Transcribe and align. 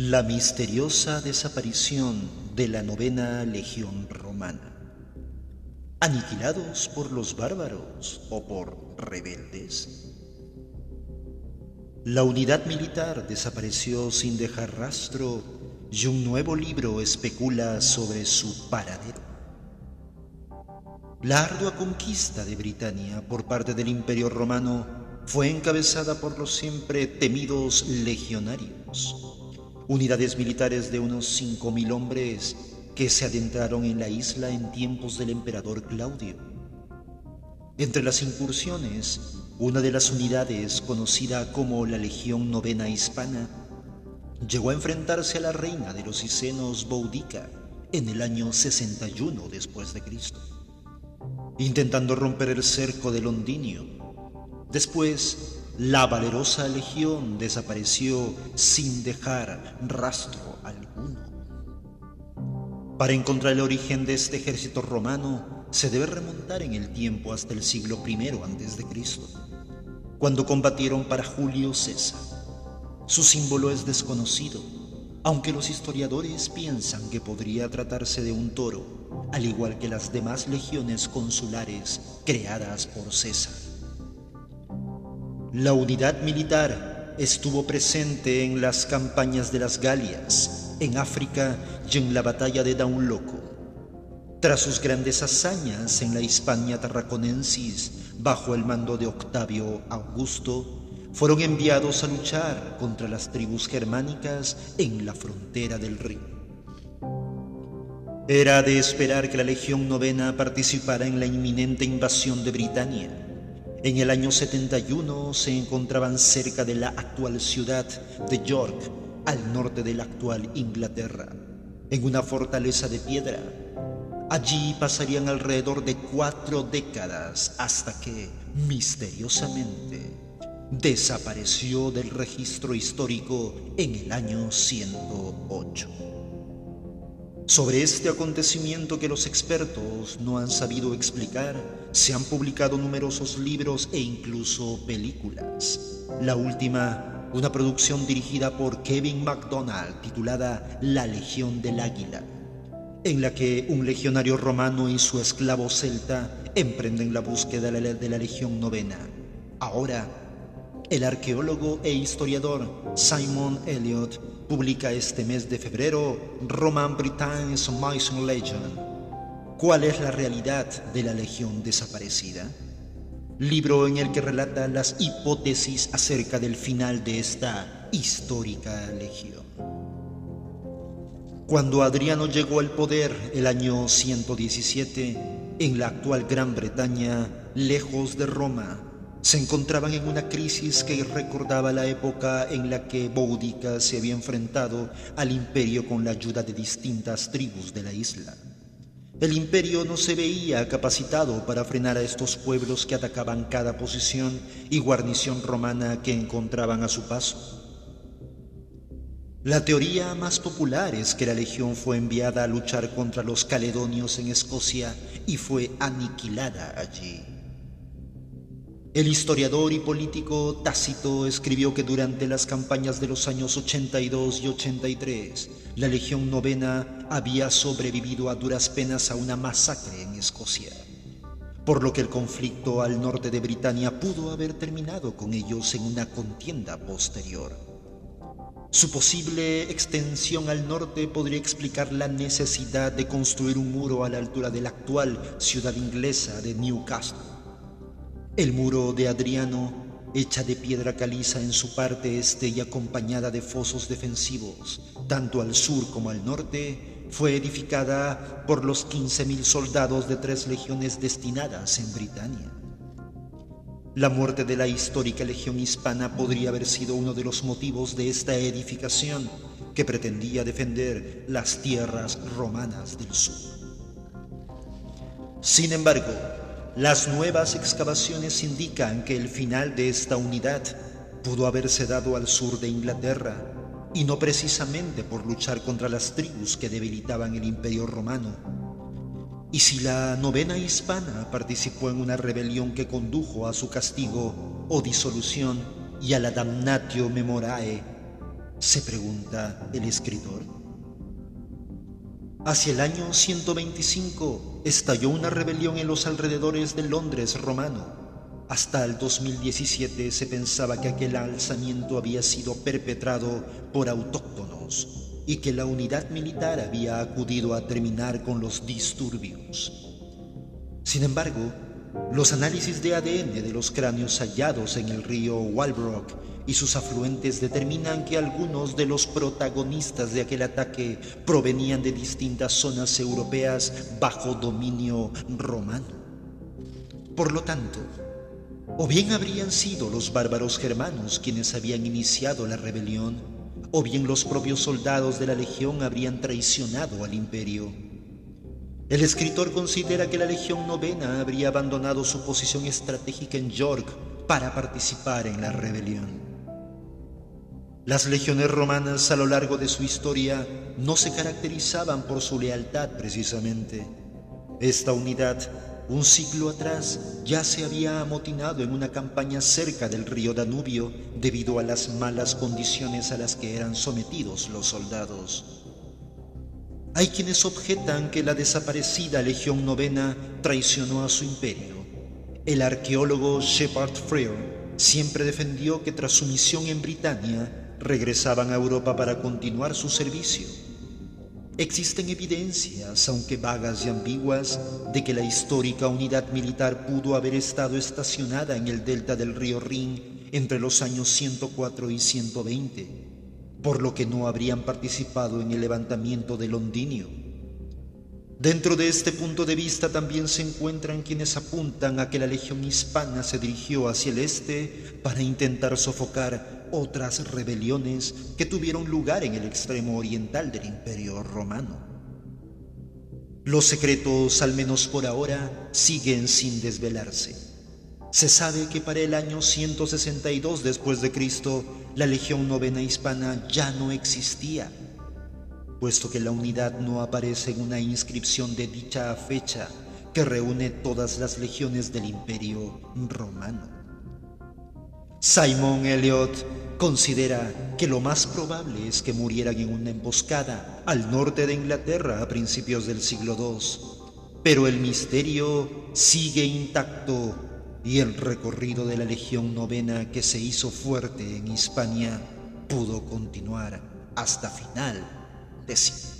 La 0.00 0.22
misteriosa 0.22 1.20
desaparición 1.22 2.20
de 2.54 2.68
la 2.68 2.84
novena 2.84 3.44
legión 3.44 4.08
romana. 4.08 4.72
¿Aniquilados 5.98 6.88
por 6.94 7.10
los 7.10 7.36
bárbaros 7.36 8.20
o 8.30 8.46
por 8.46 8.94
rebeldes? 8.96 10.14
La 12.04 12.22
unidad 12.22 12.64
militar 12.66 13.26
desapareció 13.26 14.12
sin 14.12 14.36
dejar 14.36 14.78
rastro 14.78 15.42
y 15.90 16.06
un 16.06 16.22
nuevo 16.22 16.54
libro 16.54 17.00
especula 17.00 17.80
sobre 17.80 18.24
su 18.24 18.70
paradero. 18.70 19.20
La 21.22 21.42
ardua 21.42 21.74
conquista 21.74 22.44
de 22.44 22.54
Britania 22.54 23.26
por 23.26 23.46
parte 23.46 23.74
del 23.74 23.88
Imperio 23.88 24.28
Romano 24.28 24.86
fue 25.26 25.50
encabezada 25.50 26.20
por 26.20 26.38
los 26.38 26.54
siempre 26.54 27.08
temidos 27.08 27.88
legionarios 27.88 29.27
unidades 29.88 30.36
militares 30.36 30.92
de 30.92 31.00
unos 31.00 31.40
5.000 31.40 31.90
hombres 31.92 32.56
que 32.94 33.08
se 33.08 33.24
adentraron 33.24 33.84
en 33.86 33.98
la 33.98 34.08
isla 34.08 34.50
en 34.50 34.70
tiempos 34.70 35.16
del 35.16 35.30
emperador 35.30 35.82
Claudio. 35.84 36.36
Entre 37.78 38.02
las 38.02 38.22
incursiones, 38.22 39.38
una 39.58 39.80
de 39.80 39.90
las 39.90 40.10
unidades, 40.10 40.82
conocida 40.82 41.52
como 41.52 41.86
la 41.86 41.96
Legión 41.96 42.50
Novena 42.50 42.88
Hispana, 42.88 43.48
llegó 44.46 44.70
a 44.70 44.74
enfrentarse 44.74 45.38
a 45.38 45.42
la 45.42 45.52
reina 45.52 45.94
de 45.94 46.04
los 46.04 46.22
Icenos 46.22 46.86
Boudica 46.86 47.48
en 47.92 48.10
el 48.10 48.20
año 48.20 48.52
61 48.52 49.48
después 49.48 49.94
de 49.94 50.02
Cristo, 50.02 50.40
intentando 51.58 52.14
romper 52.14 52.50
el 52.50 52.62
cerco 52.62 53.10
de 53.10 53.22
Londinio. 53.22 53.86
Después, 54.70 55.57
la 55.78 56.08
valerosa 56.08 56.66
legión 56.66 57.38
desapareció 57.38 58.34
sin 58.56 59.04
dejar 59.04 59.78
rastro 59.86 60.58
alguno. 60.64 61.20
Para 62.98 63.12
encontrar 63.12 63.52
el 63.52 63.60
origen 63.60 64.04
de 64.04 64.14
este 64.14 64.38
ejército 64.38 64.82
romano 64.82 65.66
se 65.70 65.88
debe 65.88 66.06
remontar 66.06 66.64
en 66.64 66.74
el 66.74 66.92
tiempo 66.92 67.32
hasta 67.32 67.54
el 67.54 67.62
siglo 67.62 68.02
I 68.04 68.28
a.C., 68.28 69.20
cuando 70.18 70.44
combatieron 70.44 71.04
para 71.04 71.22
Julio 71.22 71.72
César. 71.72 72.18
Su 73.06 73.22
símbolo 73.22 73.70
es 73.70 73.86
desconocido, 73.86 74.60
aunque 75.22 75.52
los 75.52 75.70
historiadores 75.70 76.48
piensan 76.48 77.08
que 77.08 77.20
podría 77.20 77.70
tratarse 77.70 78.24
de 78.24 78.32
un 78.32 78.50
toro, 78.50 79.28
al 79.32 79.44
igual 79.46 79.78
que 79.78 79.88
las 79.88 80.12
demás 80.12 80.48
legiones 80.48 81.06
consulares 81.06 82.00
creadas 82.24 82.88
por 82.88 83.12
César. 83.12 83.67
La 85.54 85.72
unidad 85.72 86.20
militar 86.20 87.14
estuvo 87.16 87.66
presente 87.66 88.44
en 88.44 88.60
las 88.60 88.84
campañas 88.84 89.50
de 89.50 89.58
las 89.58 89.80
Galias, 89.80 90.76
en 90.78 90.98
África 90.98 91.56
y 91.90 91.96
en 91.96 92.12
la 92.12 92.20
batalla 92.20 92.62
de 92.62 92.74
Daunloco. 92.74 94.38
Tras 94.42 94.60
sus 94.60 94.78
grandes 94.78 95.22
hazañas 95.22 96.02
en 96.02 96.12
la 96.12 96.20
Hispania 96.20 96.78
tarraconensis 96.78 97.92
bajo 98.18 98.54
el 98.54 98.66
mando 98.66 98.98
de 98.98 99.06
Octavio 99.06 99.80
Augusto, 99.88 100.84
fueron 101.14 101.40
enviados 101.40 102.04
a 102.04 102.08
luchar 102.08 102.76
contra 102.78 103.08
las 103.08 103.32
tribus 103.32 103.68
germánicas 103.68 104.74
en 104.76 105.06
la 105.06 105.14
frontera 105.14 105.78
del 105.78 105.98
río. 105.98 106.20
Era 108.28 108.62
de 108.62 108.78
esperar 108.78 109.30
que 109.30 109.38
la 109.38 109.44
Legión 109.44 109.88
Novena 109.88 110.36
participara 110.36 111.06
en 111.06 111.18
la 111.18 111.24
inminente 111.24 111.86
invasión 111.86 112.44
de 112.44 112.50
Britania 112.50 113.27
en 113.84 113.98
el 113.98 114.10
año 114.10 114.32
71 114.32 115.34
se 115.34 115.56
encontraban 115.56 116.18
cerca 116.18 116.64
de 116.64 116.74
la 116.74 116.88
actual 116.88 117.40
ciudad 117.40 117.86
de 118.28 118.42
York, 118.44 118.90
al 119.24 119.52
norte 119.52 119.84
de 119.84 119.94
la 119.94 120.02
actual 120.02 120.50
Inglaterra, 120.54 121.28
en 121.88 122.04
una 122.04 122.22
fortaleza 122.22 122.88
de 122.88 122.98
piedra. 122.98 123.38
Allí 124.30 124.74
pasarían 124.80 125.28
alrededor 125.28 125.84
de 125.84 125.94
cuatro 125.94 126.64
décadas 126.64 127.54
hasta 127.58 127.98
que, 128.00 128.28
misteriosamente, 128.66 130.10
desapareció 130.72 131.92
del 131.92 132.10
registro 132.10 132.74
histórico 132.74 133.54
en 133.76 133.94
el 133.94 134.12
año 134.12 134.50
108. 134.50 136.17
Sobre 137.48 137.80
este 137.82 138.10
acontecimiento 138.10 138.98
que 138.98 139.08
los 139.08 139.26
expertos 139.26 140.18
no 140.20 140.36
han 140.36 140.50
sabido 140.50 140.92
explicar, 140.92 141.56
se 141.92 142.12
han 142.12 142.22
publicado 142.24 142.76
numerosos 142.76 143.38
libros 143.38 143.88
e 143.90 144.00
incluso 144.00 144.84
películas. 144.86 146.04
La 146.20 146.36
última, 146.36 147.26
una 147.32 147.50
producción 147.50 148.06
dirigida 148.06 148.58
por 148.58 148.82
Kevin 148.82 149.24
MacDonald 149.24 149.98
titulada 150.02 150.78
La 150.82 151.06
Legión 151.06 151.62
del 151.62 151.80
Águila, 151.80 152.22
en 153.04 153.22
la 153.22 153.34
que 153.34 153.66
un 153.70 153.86
legionario 153.86 154.36
romano 154.36 154.90
y 154.90 154.98
su 154.98 155.18
esclavo 155.18 155.70
celta 155.70 156.44
emprenden 156.54 157.14
la 157.14 157.20
búsqueda 157.20 157.70
de 157.70 158.08
la 158.10 158.18
Legión 158.18 158.60
Novena. 158.60 158.98
Ahora, 159.58 160.06
el 160.90 161.02
arqueólogo 161.02 161.80
e 161.82 161.92
historiador 161.92 162.92
Simon 162.94 163.58
Elliot 163.64 164.37
publica 164.48 164.90
este 164.92 165.24
mes 165.24 165.50
de 165.50 165.58
febrero 165.58 166.18
Roman 166.46 166.96
Britain's 166.96 167.70
Mason 167.70 168.26
Legend. 168.26 168.78
¿Cuál 169.58 169.84
es 169.84 170.00
la 170.00 170.10
realidad 170.10 170.66
de 170.94 171.02
la 171.02 171.12
Legión 171.12 171.62
desaparecida? 171.62 172.48
Libro 173.38 173.86
en 173.86 173.98
el 173.98 174.10
que 174.10 174.22
relata 174.22 174.66
las 174.66 174.96
hipótesis 174.98 175.90
acerca 175.92 176.38
del 176.38 176.56
final 176.56 177.04
de 177.04 177.18
esta 177.18 177.88
histórica 177.92 178.90
legión. 178.98 179.42
Cuando 181.46 181.82
Adriano 181.82 182.26
llegó 182.26 182.60
al 182.60 182.70
poder 182.70 183.14
el 183.34 183.46
año 183.46 183.88
117 183.88 185.56
en 185.58 185.78
la 185.78 185.88
actual 185.88 186.26
Gran 186.28 186.54
Bretaña, 186.54 187.28
lejos 187.54 188.16
de 188.16 188.26
Roma, 188.26 188.87
se 189.22 189.38
encontraban 189.38 189.92
en 189.92 190.06
una 190.06 190.28
crisis 190.28 190.84
que 190.84 191.02
recordaba 191.04 191.72
la 191.72 191.86
época 191.86 192.46
en 192.50 192.70
la 192.70 192.86
que 192.86 193.08
Boudica 193.08 193.80
se 193.80 193.98
había 193.98 194.14
enfrentado 194.14 194.90
al 195.16 195.32
imperio 195.32 195.86
con 195.86 196.04
la 196.04 196.12
ayuda 196.12 196.42
de 196.42 196.52
distintas 196.52 197.30
tribus 197.30 197.74
de 197.74 197.82
la 197.82 197.92
isla. 197.92 198.34
El 199.20 199.32
imperio 199.32 199.84
no 199.84 199.96
se 199.96 200.14
veía 200.14 200.68
capacitado 200.68 201.44
para 201.44 201.64
frenar 201.64 201.96
a 201.96 202.02
estos 202.02 202.36
pueblos 202.36 202.86
que 202.86 202.94
atacaban 202.94 203.46
cada 203.46 203.76
posición 203.76 204.38
y 204.70 204.78
guarnición 204.78 205.42
romana 205.42 206.02
que 206.02 206.12
encontraban 206.12 206.84
a 206.84 206.88
su 206.88 207.02
paso. 207.02 207.64
La 209.42 209.64
teoría 209.64 210.14
más 210.14 210.38
popular 210.38 210.94
es 210.94 211.16
que 211.16 211.26
la 211.26 211.34
legión 211.34 211.74
fue 211.74 211.96
enviada 211.96 212.44
a 212.44 212.46
luchar 212.46 212.94
contra 212.94 213.24
los 213.24 213.44
caledonios 213.44 214.18
en 214.20 214.28
Escocia 214.28 214.94
y 215.26 215.36
fue 215.36 215.72
aniquilada 215.80 216.74
allí. 216.78 217.37
El 218.94 219.06
historiador 219.06 219.74
y 219.74 219.80
político 219.80 220.62
Tácito 220.64 221.26
escribió 221.26 221.74
que 221.74 221.82
durante 221.82 222.26
las 222.26 222.46
campañas 222.46 223.00
de 223.00 223.06
los 223.06 223.28
años 223.28 223.58
82 223.58 224.40
y 224.42 224.48
83, 224.48 225.50
la 225.76 225.88
Legión 225.88 226.30
Novena 226.30 227.06
había 227.10 227.50
sobrevivido 227.50 228.30
a 228.30 228.34
duras 228.34 228.70
penas 228.70 229.10
a 229.10 229.14
una 229.14 229.36
masacre 229.36 230.02
en 230.02 230.14
Escocia, 230.14 230.72
por 231.66 231.82
lo 231.82 231.92
que 231.92 232.00
el 232.00 232.08
conflicto 232.08 232.80
al 232.80 232.98
norte 232.98 233.30
de 233.30 233.40
Britania 233.40 234.00
pudo 234.00 234.30
haber 234.30 234.54
terminado 234.54 235.14
con 235.14 235.34
ellos 235.34 235.74
en 235.74 235.82
una 235.82 236.06
contienda 236.06 236.78
posterior. 236.78 237.52
Su 238.70 238.90
posible 238.90 239.64
extensión 239.64 240.48
al 240.48 240.66
norte 240.66 241.06
podría 241.08 241.38
explicar 241.38 241.92
la 241.92 242.08
necesidad 242.08 242.90
de 242.90 243.06
construir 243.06 243.58
un 243.58 243.70
muro 243.70 244.04
a 244.04 244.08
la 244.08 244.16
altura 244.16 244.48
de 244.48 244.62
la 244.62 244.70
actual 244.70 245.36
ciudad 245.38 245.76
inglesa 245.76 246.40
de 246.40 246.54
Newcastle 246.54 247.37
el 248.38 248.52
muro 248.52 248.92
de 248.92 249.08
Adriano, 249.08 249.72
hecha 250.14 250.44
de 250.44 250.54
piedra 250.54 250.94
caliza 250.94 251.40
en 251.40 251.52
su 251.52 251.74
parte 251.74 252.20
este 252.20 252.46
y 252.46 252.60
acompañada 252.60 253.32
de 253.32 253.42
fosos 253.42 253.88
defensivos, 253.88 254.80
tanto 255.08 255.40
al 255.42 255.56
sur 255.56 255.90
como 255.90 256.10
al 256.10 256.24
norte, 256.24 257.08
fue 257.10 257.34
edificada 257.34 258.44
por 258.46 258.64
los 258.64 258.86
15.000 258.88 259.42
soldados 259.42 260.08
de 260.08 260.14
tres 260.14 260.46
legiones 260.46 261.00
destinadas 261.00 261.80
en 261.80 261.92
Britania. 261.92 262.52
La 263.96 264.08
muerte 264.08 264.44
de 264.44 264.56
la 264.56 264.68
histórica 264.68 265.24
legión 265.24 265.58
hispana 265.58 266.16
podría 266.16 266.50
haber 266.50 266.64
sido 266.64 266.94
uno 266.94 267.14
de 267.14 267.24
los 267.24 267.42
motivos 267.42 267.96
de 267.96 268.08
esta 268.08 268.36
edificación 268.36 269.28
que 269.74 269.84
pretendía 269.84 270.44
defender 270.44 271.24
las 271.26 271.60
tierras 271.60 272.20
romanas 272.36 272.98
del 272.98 273.12
sur. 273.12 273.34
Sin 275.40 275.72
embargo, 275.72 276.12
las 276.78 277.08
nuevas 277.08 277.56
excavaciones 277.56 278.44
indican 278.44 279.04
que 279.04 279.16
el 279.16 279.28
final 279.28 279.74
de 279.74 279.88
esta 279.88 280.16
unidad 280.16 280.62
pudo 281.24 281.48
haberse 281.48 281.86
dado 281.88 282.14
al 282.14 282.28
sur 282.28 282.60
de 282.60 282.68
Inglaterra 282.68 283.34
y 283.94 284.04
no 284.04 284.20
precisamente 284.20 285.02
por 285.02 285.26
luchar 285.26 285.60
contra 285.62 285.88
las 285.88 286.14
tribus 286.14 286.56
que 286.56 286.68
debilitaban 286.68 287.34
el 287.34 287.42
imperio 287.42 287.84
romano. 287.84 288.36
Y 289.50 289.58
si 289.58 289.80
la 289.80 290.16
novena 290.20 290.56
hispana 290.56 291.28
participó 291.32 291.90
en 291.90 292.00
una 292.00 292.16
rebelión 292.16 292.70
que 292.70 292.86
condujo 292.86 293.48
a 293.48 293.54
su 293.54 293.68
castigo 293.68 294.66
o 294.68 294.80
disolución 294.80 295.58
y 296.00 296.12
a 296.12 296.20
la 296.20 296.30
damnatio 296.30 297.10
memorae, 297.10 297.82
se 298.60 298.82
pregunta 298.82 299.68
el 299.72 299.82
escritor. 299.82 300.57
Hacia 302.48 302.72
el 302.72 302.80
año 302.80 303.12
125 303.12 304.62
estalló 304.64 305.10
una 305.10 305.28
rebelión 305.28 305.76
en 305.76 305.86
los 305.86 306.06
alrededores 306.06 306.74
de 306.74 306.82
Londres 306.82 307.38
romano 307.38 307.84
hasta 308.48 308.86
el 308.86 308.96
2017 308.96 310.10
se 310.10 310.26
pensaba 310.26 310.80
que 310.80 310.88
aquel 310.88 311.16
alzamiento 311.16 311.98
había 311.98 312.22
sido 312.22 312.54
perpetrado 312.54 313.44
por 313.74 313.90
autóctonos 313.90 314.88
y 315.26 315.36
que 315.36 315.52
la 315.52 315.66
unidad 315.66 316.08
militar 316.08 316.58
había 316.58 317.00
acudido 317.00 317.52
a 317.52 317.66
terminar 317.66 318.22
con 318.22 318.40
los 318.40 318.64
disturbios. 318.64 319.70
Sin 320.84 321.04
embargo, 321.04 321.52
los 322.12 322.32
análisis 322.32 322.82
de 322.82 322.94
ADN 322.94 323.34
de 323.34 323.52
los 323.52 323.70
cráneos 323.70 324.18
hallados 324.20 324.76
en 324.76 324.88
el 324.88 325.02
río 325.02 325.36
Walbrook 325.38 326.06
y 326.46 326.54
sus 326.54 326.76
afluentes 326.76 327.40
determinan 327.40 328.04
que 328.04 328.16
algunos 328.16 328.74
de 328.74 328.86
los 328.86 329.06
protagonistas 329.06 330.12
de 330.12 330.22
aquel 330.22 330.42
ataque 330.42 330.98
provenían 331.26 331.82
de 331.82 331.92
distintas 331.92 332.52
zonas 332.54 332.98
europeas 333.00 333.90
bajo 334.00 334.34
dominio 334.34 335.12
romano. 335.36 335.86
Por 337.14 337.32
lo 337.32 337.42
tanto, 337.42 337.80
o 338.78 338.86
bien 338.86 339.12
habrían 339.12 339.52
sido 339.52 339.90
los 339.90 340.12
bárbaros 340.12 340.58
germanos 340.58 341.18
quienes 341.18 341.54
habían 341.54 341.84
iniciado 341.84 342.46
la 342.46 342.56
rebelión, 342.56 343.16
o 343.70 343.82
bien 343.82 344.06
los 344.06 344.24
propios 344.24 344.60
soldados 344.60 345.18
de 345.18 345.26
la 345.26 345.34
legión 345.34 345.82
habrían 345.82 346.20
traicionado 346.20 347.04
al 347.04 347.12
imperio. 347.12 347.87
El 348.88 349.02
escritor 349.02 349.52
considera 349.52 350.08
que 350.08 350.16
la 350.16 350.24
Legión 350.24 350.66
Novena 350.66 351.20
habría 351.20 351.48
abandonado 351.48 352.04
su 352.04 352.24
posición 352.24 352.64
estratégica 352.64 353.36
en 353.36 353.50
York 353.50 353.86
para 354.26 354.54
participar 354.54 355.26
en 355.26 355.42
la 355.42 355.52
rebelión. 355.52 356.06
Las 357.84 358.06
legiones 358.06 358.50
romanas 358.50 359.10
a 359.10 359.16
lo 359.16 359.26
largo 359.26 359.58
de 359.58 359.68
su 359.68 359.82
historia 359.82 360.46
no 360.78 360.96
se 360.96 361.12
caracterizaban 361.12 362.04
por 362.04 362.22
su 362.22 362.40
lealtad 362.40 362.88
precisamente. 362.96 363.86
Esta 364.58 364.94
unidad 364.94 365.38
un 365.90 366.04
siglo 366.04 366.50
atrás 366.50 367.20
ya 367.24 367.44
se 367.44 367.64
había 367.64 368.00
amotinado 368.00 368.62
en 368.62 368.72
una 368.72 368.88
campaña 368.88 369.40
cerca 369.40 369.88
del 369.88 370.04
río 370.06 370.32
Danubio 370.32 370.92
debido 371.18 371.58
a 371.58 371.62
las 371.62 371.90
malas 371.94 372.34
condiciones 372.34 373.10
a 373.10 373.18
las 373.18 373.36
que 373.36 373.56
eran 373.56 373.74
sometidos 373.74 374.48
los 374.50 374.66
soldados. 374.66 375.57
Hay 376.98 377.10
quienes 377.10 377.44
objetan 377.44 378.10
que 378.10 378.24
la 378.24 378.34
desaparecida 378.34 379.22
Legión 379.22 379.64
Novena 379.64 380.16
traicionó 380.42 381.04
a 381.04 381.08
su 381.08 381.22
imperio. 381.22 381.86
El 382.44 382.60
arqueólogo 382.60 383.40
Shepard 383.40 383.94
Freer 383.94 384.74
siempre 384.76 385.22
defendió 385.22 385.84
que 385.84 385.92
tras 385.92 386.10
su 386.10 386.26
misión 386.26 386.66
en 386.66 386.82
Britania 386.82 387.76
regresaban 387.78 388.50
a 388.50 388.56
Europa 388.56 388.96
para 388.96 389.22
continuar 389.22 389.76
su 389.76 389.88
servicio 389.88 390.48
Existen 391.58 392.08
evidencias, 392.08 393.08
aunque 393.08 393.36
vagas 393.36 393.84
y 393.84 393.88
ambiguas, 393.88 394.60
de 394.92 395.02
que 395.02 395.12
la 395.12 395.24
histórica 395.24 395.88
unidad 395.88 396.30
militar 396.30 396.86
pudo 396.86 397.16
haber 397.16 397.34
estado 397.34 397.76
estacionada 397.76 398.56
en 398.56 398.68
el 398.68 398.84
delta 398.84 399.16
del 399.16 399.34
río 399.34 399.58
Rin 399.58 400.28
entre 400.30 400.60
los 400.60 400.82
años 400.82 401.08
104 401.08 401.90
y 401.90 401.98
120, 401.98 403.07
por 403.62 403.82
lo 403.82 403.94
que 403.94 404.06
no 404.06 404.28
habrían 404.28 404.62
participado 404.62 405.40
en 405.40 405.52
el 405.52 405.60
levantamiento 405.60 406.36
de 406.36 406.48
Londinio. 406.48 407.08
Dentro 408.38 408.76
de 408.76 408.86
este 408.86 409.10
punto 409.10 409.44
de 409.44 409.56
vista 409.56 409.88
también 409.88 410.28
se 410.28 410.42
encuentran 410.42 411.02
quienes 411.02 411.36
apuntan 411.36 411.98
a 411.98 412.08
que 412.08 412.20
la 412.20 412.28
legión 412.28 412.62
hispana 412.62 413.24
se 413.24 413.40
dirigió 413.40 413.88
hacia 413.88 414.12
el 414.12 414.18
este 414.18 415.00
para 415.02 415.22
intentar 415.22 415.76
sofocar 415.76 416.68
otras 416.70 417.32
rebeliones 417.32 418.14
que 418.36 418.46
tuvieron 418.46 418.88
lugar 418.88 419.24
en 419.24 419.34
el 419.34 419.44
extremo 419.44 419.98
oriental 419.98 420.52
del 420.52 420.66
imperio 420.66 421.24
romano. 421.24 421.88
Los 423.44 423.64
secretos, 423.64 424.40
al 424.42 424.52
menos 424.54 424.86
por 424.86 425.04
ahora, 425.06 425.70
siguen 425.72 426.28
sin 426.28 426.60
desvelarse. 426.60 427.47
Se 428.10 428.28
sabe 428.30 428.68
que 428.68 428.80
para 428.80 429.00
el 429.00 429.12
año 429.12 429.42
162 429.42 430.62
después 430.62 431.02
de 431.02 431.12
Cristo, 431.12 431.62
la 431.94 432.06
Legión 432.06 432.48
Novena 432.48 432.80
Hispana 432.80 433.46
ya 433.48 433.70
no 433.72 433.92
existía, 433.92 434.72
puesto 435.78 436.10
que 436.10 436.18
la 436.18 436.30
unidad 436.30 436.80
no 436.80 437.02
aparece 437.02 437.50
en 437.50 437.60
una 437.60 437.78
inscripción 437.78 438.56
de 438.56 438.66
dicha 438.66 439.14
fecha 439.14 439.68
que 440.14 440.24
reúne 440.24 440.70
todas 440.70 441.18
las 441.18 441.38
legiones 441.38 441.92
del 441.92 442.06
Imperio 442.06 442.80
Romano. 442.94 443.68
Simon 445.20 445.84
Elliot 445.84 446.78
considera 446.78 447.74
que 447.76 447.86
lo 447.86 448.00
más 448.00 448.26
probable 448.26 448.88
es 448.88 449.02
que 449.02 449.12
murieran 449.12 449.60
en 449.60 449.72
una 449.74 449.90
emboscada 449.90 450.82
al 450.86 451.10
norte 451.10 451.46
de 451.46 451.52
Inglaterra 451.52 452.22
a 452.22 452.28
principios 452.28 452.86
del 452.86 453.02
siglo 453.02 453.36
II, 453.38 454.40
pero 454.42 454.66
el 454.66 454.78
misterio 454.78 455.68
sigue 455.92 456.44
intacto 456.44 457.47
y 457.84 458.00
el 458.00 458.14
recorrido 458.14 458.86
de 458.86 458.96
la 458.96 459.04
Legión 459.04 459.54
Novena 459.54 460.10
que 460.10 460.22
se 460.22 460.38
hizo 460.38 460.70
fuerte 460.70 461.36
en 461.36 461.48
Hispania 461.48 462.20
pudo 462.68 463.04
continuar 463.04 463.80
hasta 464.14 464.50
final 464.50 465.06
de 465.66 465.76
siglo. 465.76 466.17